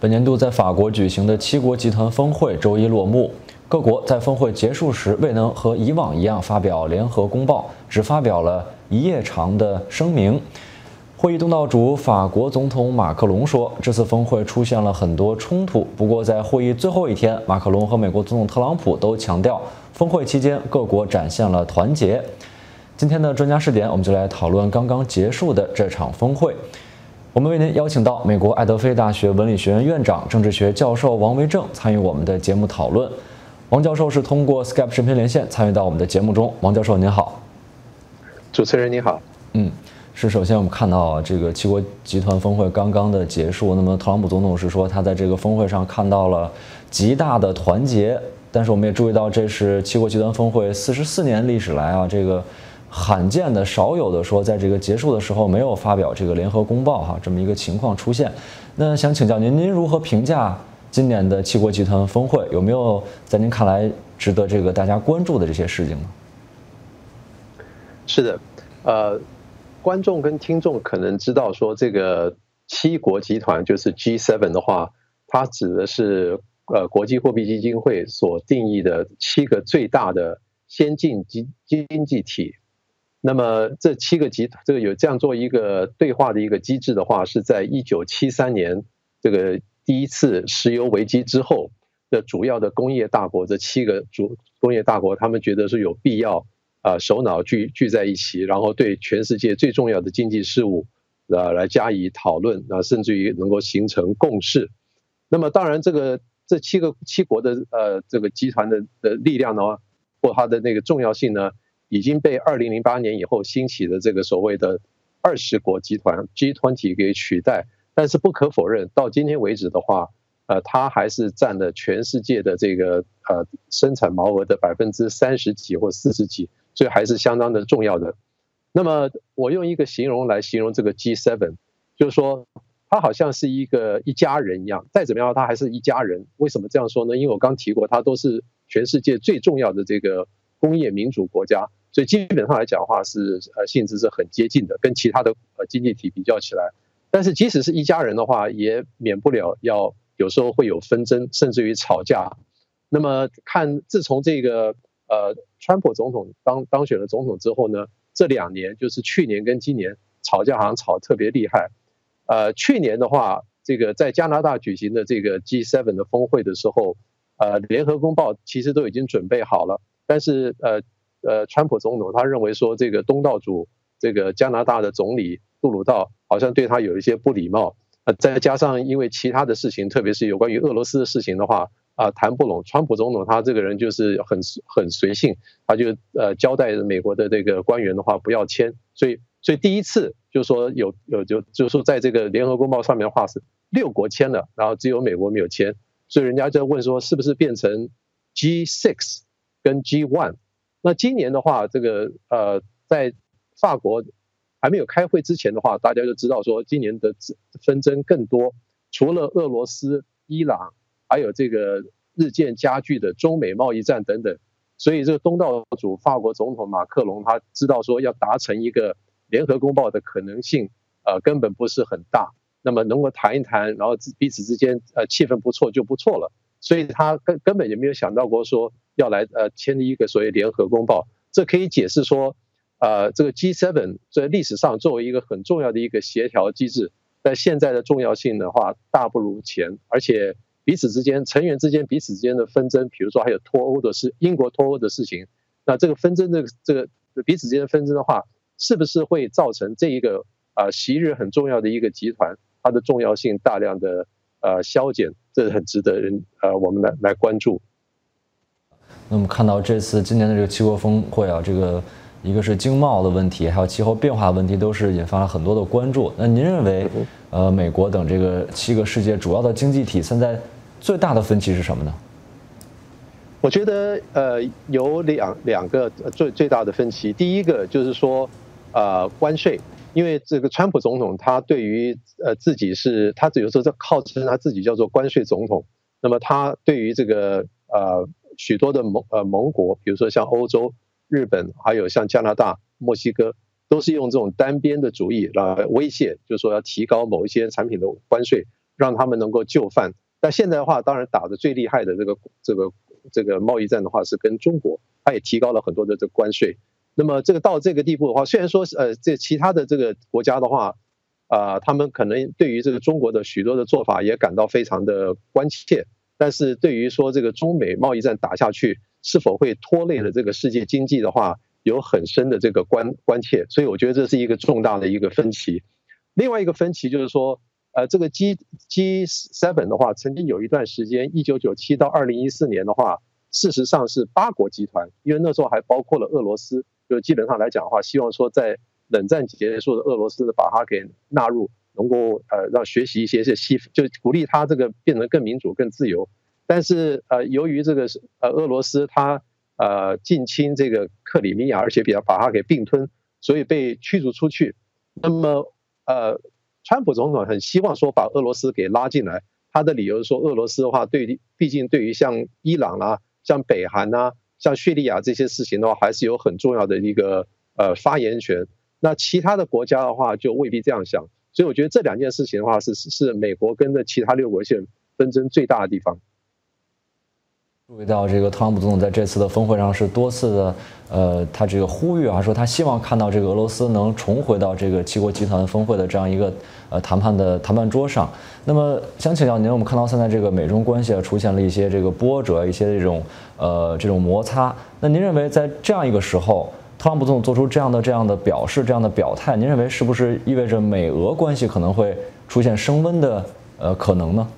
[0.00, 3.32] 本年度在法国举行的七国集团峰会周一落幕，
[3.66, 10.40] 各国在峰会结束时未能和以往一样发表联合公报，只发表了一页长的声明。
[11.16, 19.60] 会议东道主法国总统马克龙说，这次峰会出现了很多冲突，不过在会议最后一天，马克龙和美国总统特朗普都强调，
[19.92, 22.22] 峰会期间各国展现了团结。
[22.96, 26.54] 今天的专家视点，我们就来讨论刚刚结束的这场峰会。
[27.34, 33.08] 我们为您邀请到美国爱德菲大学文理学院院长、政治学教授王维正参与我们的节目讨论。
[33.68, 36.52] 王教授是通过 Skype 视频连线参与到我们的节目中。
[36.60, 37.38] 王教授您好，
[38.50, 39.20] 主持人你好。
[39.52, 39.70] 嗯，
[40.14, 43.74] 是首先我们看到啊，这个七国集团峰会刚刚的结束。
[43.74, 46.50] 那么特朗普总统是说他在这个峰会上看到了
[46.90, 48.18] 极大的团结，
[48.50, 52.42] 但是我们也注意到这是七国集团峰会四十四年历史来啊这个。
[52.90, 58.32] 罕见的、少有的说，在这个结束的时候没有发表这个联合公报哈，这么一个情况出现。
[58.74, 60.58] 那想请教您，您如何评价
[60.90, 62.48] 今年的七国集团峰会？
[62.50, 66.08] 有没有在您看来值得这个大家关注的这些事情呢？
[68.06, 68.40] 是的，
[68.84, 69.20] 呃，
[69.82, 72.34] 观众跟听众可能知道说，这个
[72.66, 74.92] 七国集团就是 G7 的话，
[75.26, 76.40] 它指的是
[76.72, 82.54] 呃国际货币基金会所定义的七个最大的先进经经济体。
[83.20, 88.84] 那么这七个集，这个有这样做一个对话的一个机制的话，是在一九七三年
[89.20, 91.72] 这个第一次石油危机之后
[92.10, 96.46] 的主要的工业大国，这七个主工业大国，他们觉得是有必要
[96.82, 100.86] 啊，首脑聚聚在一起，然后对全世界最重要的经济事务
[101.26, 104.70] 啊来加以讨论，啊，甚至于能够形成共识。
[105.28, 109.62] 那么当然，这个这七个七国的呃这个集团的的力量呢，
[110.22, 111.50] 或它的那个重要性呢？
[111.88, 114.80] 已经被二零零八年以后兴起的这个所谓的
[115.20, 120.08] 二十国集团 G20 给取代，但是不可否认，到今天为止的话，
[120.46, 128.14] 呃，它还是占了全世界的这个呃生产毛额的百分之三十几或四十几，所以还是相当的重要的。
[128.72, 131.54] 那么我用一个形容来形容这个 G7，
[131.96, 132.46] 就是说
[132.90, 136.26] 它好像是一个一家人一样，再怎么样它还是一家人。
[136.36, 137.16] 为什么这样说呢？
[137.16, 140.28] 因为我刚提过，它都是全世界最重要的这个
[140.60, 141.68] 工业民主国家。
[141.90, 146.70] 所以基本上来讲的话，是呃性质是很接近的，跟其他的呃经济体比较起来。
[147.10, 152.36] 但是即使是一家人的话，也免不了要有时候会有纷争，甚至于吵架。
[152.90, 154.74] 那么看自从这个
[155.08, 161.70] 呃川普总统当当选了总统之后呢，这两年就是去年跟今年吵架好像吵特别厉害。
[162.26, 166.96] 呃，去年的话，这个在加拿大举行的这个 G7 的峰会的时候，
[167.38, 170.82] 呃，联合公报其实都已经准备好了，但是呃。
[171.22, 173.68] 呃，川普总统他认为说，这个东道主
[173.98, 182.62] 这个加拿大的总理杜鲁道好像对他有一些不礼貌，呃，再加上因为其他的事情，特别是有关于俄罗斯的事情的话，啊，谈不拢。
[182.64, 185.36] 川普总统他这个人就是很很随性，
[185.66, 195.74] 他就呃交代美国的这个官员的话不要签，所以所以第一次就说有有就就说在这个联合公报上面的话是六国签了，然后只有美国没有签，
[196.08, 197.88] 所以人家就问说是不是变成
[198.34, 199.22] G six
[199.62, 200.36] 跟 G one
[200.80, 203.12] 那今年的话，这个呃，在
[203.60, 204.04] 法国
[204.60, 207.14] 还没有开会之前的话，大家就知道说，今年的
[207.60, 208.54] 纷争更多，
[208.92, 210.72] 除了俄罗斯、伊朗，
[211.08, 211.82] 还有这个
[212.14, 214.38] 日渐加剧的中美贸易战等等。
[214.76, 218.96] 所以，这个东道主法国总统马克龙他知道说，要达成一个
[219.26, 220.70] 联合公报的可能性，
[221.02, 222.30] 呃，根本不是很大。
[222.62, 226.30] 那么，能够谈一谈，然后彼此之间呃气氛不错就不错了。
[226.60, 228.72] 所以他根根本就没有想到过说。
[228.98, 232.36] 要来呃签一个所谓联合公报，这可以解释说，
[232.80, 236.90] 呃，这个 G7 在历史上作为一个很重要的一个协调机制，
[237.22, 245.26] 在现在的重要性的话大不如前，而且彼此之间成员之间彼此之间的纷争，比如说还有脱欧的事，英国脱欧的事情，
[245.64, 246.88] 那这个纷争的这个
[247.24, 248.24] 彼此之间的纷争的话，
[248.58, 254.08] 是不是会造成这一个啊昔日很重要的一个集团它的重要性大量的
[254.40, 257.62] 呃消减，这是很值得人呃我们来来关注。
[259.10, 261.82] 那么看到这次今年的这个七国峰会啊，这个
[262.22, 266.12] 一个是经贸的问题，还有气候变化的问题，都是引发了很多的关注。
[266.18, 266.86] 那您认为，
[267.30, 270.38] 呃，美国等这个七个世界主要的经济体现在
[270.78, 271.94] 最大的分歧是什么呢？
[273.40, 277.10] 我觉得呃有两两个最最大的分歧。
[277.12, 278.28] 第一个就是说，
[278.72, 279.58] 呃，关税，
[279.94, 285.64] 因为这个川普总统他对于呃自己是他有时候在号称他自己叫做关税总统，
[286.02, 288.06] 那么他对于这个呃。
[288.38, 290.72] 许多的盟呃盟国，比如说像欧洲、
[291.08, 293.34] 日本，还有像加拿大、墨西哥，
[293.68, 298.46] 都是用这种单边的主义来威胁，就是说要提高某一些产品的关税，
[298.76, 299.92] 让他们能够就范。
[300.20, 302.72] 但现在的话，当然打的最厉害的这个这个
[303.12, 306.56] 这个贸易战的话是跟中国，它也提高了很多的这关税。
[306.94, 310.74] 那么这个到这个地步的话，虽然说呃这其他的这个国家的话，
[311.26, 315.86] 啊他们可能对于这个中国的许多的做法也感到非常的关切，
[316.18, 323.46] 但是对于说这个中美贸易战打下去是否会拖累了这个世界经济的话，有很深的这个关关切。
[323.48, 325.62] 所以我觉得这是一个重大的一个分歧。
[326.12, 327.40] 另外一个分歧就是说。
[327.72, 328.36] 呃，这个 G
[328.66, 332.98] G Seven 的话，曾经有一段时间，一九九七到二零一四年的话，
[333.30, 346.08] 事实上是八国集团，因为那时候还包括了俄罗斯，就基本上来讲的话，希望说在冷战结束的俄罗斯把它给纳入，能够呃让学习一些是西，就鼓励他这个变得更民主、更自由。
[346.46, 349.22] 但是呃，由于这个是呃俄罗斯它
[349.56, 352.90] 呃近侵这个克里米亚，而且比较把它给并吞，
[353.20, 354.54] 所以被驱逐出去。
[354.94, 355.54] 那么
[355.86, 356.20] 呃。
[356.64, 359.22] 川普总统很希望说把俄罗斯给拉进来，
[359.52, 367.26] 他的理由是说俄罗斯的话，对毕竟对于像伊朗啦、像北韩呐、像叙利亚这些事情的话，还是有很重要的一个
[367.56, 368.46] 呃发言权。
[368.80, 375.96] 那其他的国家的话就未必这样想，所以我觉得这两件事情的话是是是美国跟的其他六国线纷争最大的地方。
[377.68, 380.54] 注意到这个特朗普总统在这次的峰会上是多次的，
[380.90, 386.34] 呃，他这个呼吁啊，说他希望看到这个俄罗斯能重回到这个七国集团峰会的这样一个
[386.70, 388.10] 呃谈判的谈判桌上。
[388.44, 393.00] 那么想请教您，我们看到现在这个美中关系啊出现了一些这个波折，一些这种
[393.36, 394.52] 呃这种摩擦。
[394.80, 401.96] 那您认为在这样一个时候，特朗普总统做出这样的这样的表示、这样的表态，您认为是不是意味着美俄关系可能会
[402.28, 403.24] 出现升温的
[403.58, 404.28] 呃可能呢？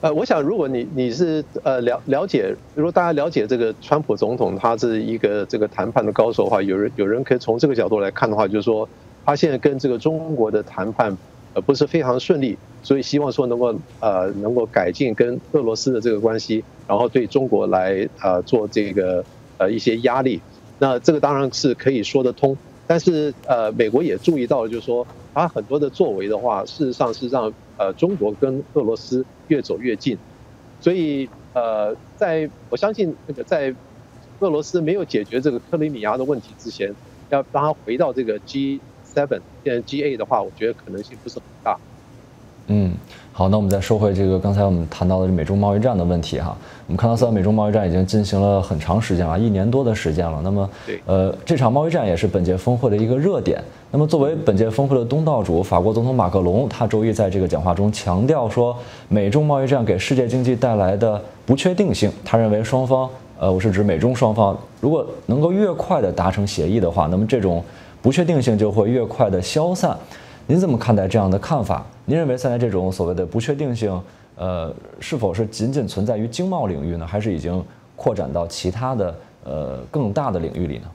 [0.00, 8.88] 呃，我想，如果你你是呃了了解，如果大家了解这个川普总统，他是一个这个谈判的高手的话，有人有人可以从这个角度来看的话，就是说
[9.24, 11.16] 他现在跟这个中国的谈判
[11.54, 19.24] 呃不是非常顺利，所以希望说能够呃能够改进跟俄罗斯的这个关系，然后对中国来呃做这个
[19.56, 20.40] 呃一些压力。
[20.78, 27.54] 那这个当然是可以说得通，但是呃美国也注意到了，就是说他很多的作为的话，事实上是让。
[27.78, 30.18] 呃，中国跟俄罗斯越走越近，
[30.80, 33.76] 所以呃，在我相信那个在
[34.38, 36.96] 俄罗斯没有解决这个克里米亚的问题之前，
[37.28, 38.80] 要让他回到这个 G7
[39.60, 41.78] 变成 GA 的话，我觉得可能性不是很大。
[43.06, 46.56] 嗯，好，那我们再说回这个刚才我们谈到的美中贸易战的问题哈。
[46.86, 50.40] 我们看到，虽然美中贸易战已经进行了很长时间了，一年多的时间了。
[50.42, 50.70] 那么，
[51.04, 53.62] 呃，这场贸易战也是本届峰会的一个热点。
[53.90, 58.76] 那么，作为本届峰会的东道主，法国总统马克龙他周一在这个讲话中强调说，
[59.08, 63.08] 美中贸易战给世界经济带来的不确定性，他认为双方，
[63.38, 67.62] 呃，我是指美中双方，如果能够越快的达成协议的话，那么这种
[68.00, 69.96] 不确定性就会越快的消散。
[70.46, 71.84] 您怎么看待这样的看法？
[72.08, 74.00] 您认为现在这种所谓的不确定性，
[74.36, 77.62] 呃，是否是仅仅存在于经贸领域呢，还是已经
[77.96, 80.88] 扩展到其他的呃更大的领域里呢？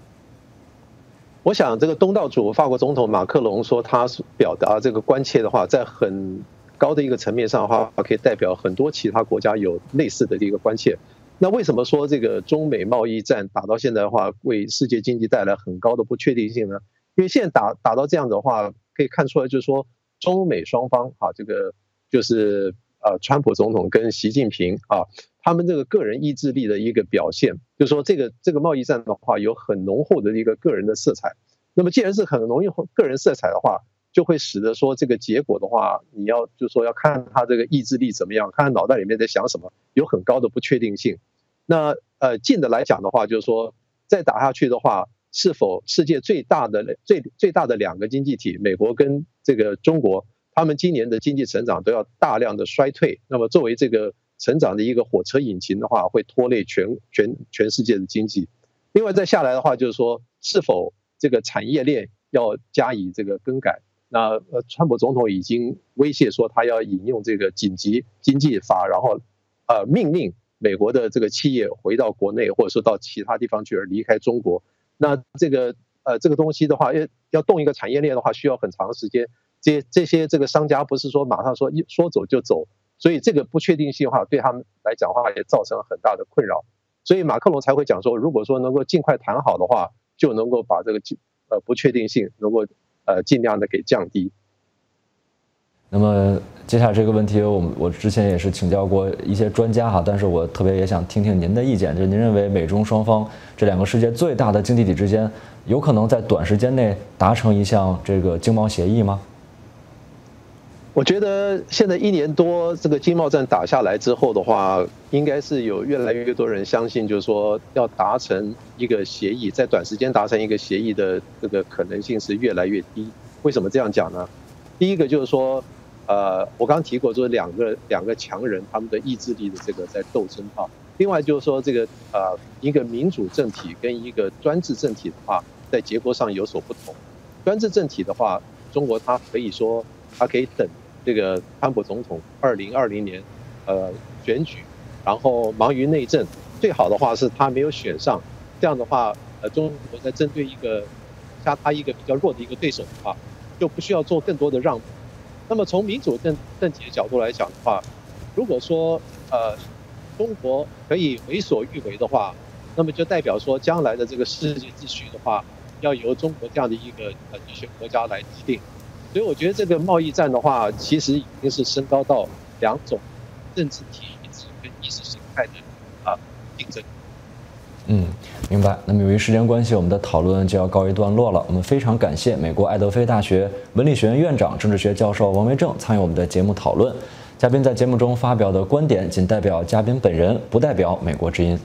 [1.44, 4.06] 我想，这个东道主法国总统马克龙说，他
[4.38, 6.42] 表达这个关切的话，在很
[6.78, 10.98] 高的一个层面上的话，可以代表很多其他国家有类似的一个关切。
[11.40, 16.78] 那为什么说这个中美贸易战打到现在的话，为世界经济带来很高的不确定性呢？
[17.16, 18.72] 因为现在打打到这样的话。
[18.94, 19.88] 可以看出来，就是说
[20.22, 21.74] 中美双方啊，这个
[22.10, 22.74] 就是
[23.04, 25.04] 呃，川普总统跟习近平啊，
[25.42, 31.36] 他们这个个人意志力的一个表现，就是说这个这个贸易战的话，有很浓厚的一个个人的色彩。
[31.74, 33.82] 那么既然是很浓厚个人色彩的话，
[34.14, 41.18] 就会使得说这个结果的话，你要就是说要看他这个意志力怎么样，看他脑袋里面在想什么，有很高的不确定性。
[41.66, 43.74] 那呃，近的来讲的话，就是说
[44.08, 45.10] 再打下去的话。
[45.34, 53.20] 是否世界最大的最最大的两个经济体，美国跟这个中国，他们今年的经济成长都要大量的衰退。
[53.28, 58.48] 那么作为这个成长的一个火车引擎的话，会拖累全全全世界的经济。
[58.94, 63.82] 另外再下来的话，就是说是否这个产业链要加以这个更改。
[64.10, 69.22] 那呃，川普总统已经威胁说，他要引用这个紧急经济法，然后
[69.68, 74.62] 呃命令美国的这个企业回到国内，或者说到其他地方去而离开中国。
[74.98, 79.28] 那这个呃，这个东西的话，要要动一个产业链的话，需要很长时间。
[79.62, 82.68] 这这些这个商家不是说马上说一说走就走，
[82.98, 86.66] 所以这个不确定性的话，对他们来讲的话，也造成了很大的困扰。
[87.04, 91.00] 所以马克龙才会讲说，如果说能够尽快谈好的话，就能够把这个
[91.50, 92.66] 呃不确定性能够
[93.06, 94.32] 呃尽量的给降低。
[95.94, 105.30] 那么接下来这个问题，我们我之前也是请教过一些专家哈，但是我特别也想听听您的意见，就是您认为美中双方这两个世界最大的经济体之间，
[105.66, 109.22] 有可能在短时间内达成一项这个经贸协议吗？
[110.94, 123.08] 我觉得现在一年多这个经贸战打下来之后的话，应该是有越来越多人相信，就是说要达成一个协议，在短时间达成一个协议的这个可能性是越来越低。
[123.44, 124.28] 为什么这样讲呢？
[124.78, 125.64] 第一个就是说，
[126.08, 130.66] 呃，我刚提过，就是两个两个强人他们的意志力的这个在斗争啊。
[130.98, 136.94] 另外就是说，这个呃，一个民主政体跟一个专制政体的话，在结果上有所不同。
[137.44, 139.84] 专制政体的话，中国它可以说
[140.18, 140.68] 它可以等。
[141.04, 143.24] 这个川普总统二零二零年，
[143.66, 143.92] 呃，
[144.24, 144.60] 选举，
[145.04, 146.24] 然后忙于内政，
[146.60, 148.22] 最好的话是他没有选上，
[148.60, 150.84] 这样的话，呃，中国在针对一个
[151.44, 153.18] 加他一个比较弱的一个对手的话，
[153.60, 154.84] 就不需要做更多的让步。
[155.50, 157.82] 那么从民主政政体的角度来讲的话，
[158.36, 159.58] 如果说呃
[160.22, 162.32] 中国可以为所欲为的话，
[162.76, 165.44] 那么就代表说将来的这个世界秩序的话，
[165.80, 168.60] 要由中国这样的一个呃一些国家来制定。
[169.12, 172.28] 所以我觉得这个贸易战的话，其实已经是升高到
[172.60, 173.00] 两种
[173.56, 175.54] 政治体制跟意识形态的
[176.04, 176.16] 啊
[176.56, 176.84] 竞争。
[177.88, 178.06] 嗯，
[178.48, 178.78] 明白。
[178.86, 181.44] 那么由于时间关系，我们的讨论就要告一段落了。
[181.48, 186.96] 我们非常感谢美国爱德菲大学文理学院院长、政治学教授王维正参与我们的节目讨论。
[187.42, 191.60] 嘉宾在节目中发表的观点仅代表嘉宾本人，不代表美国之音。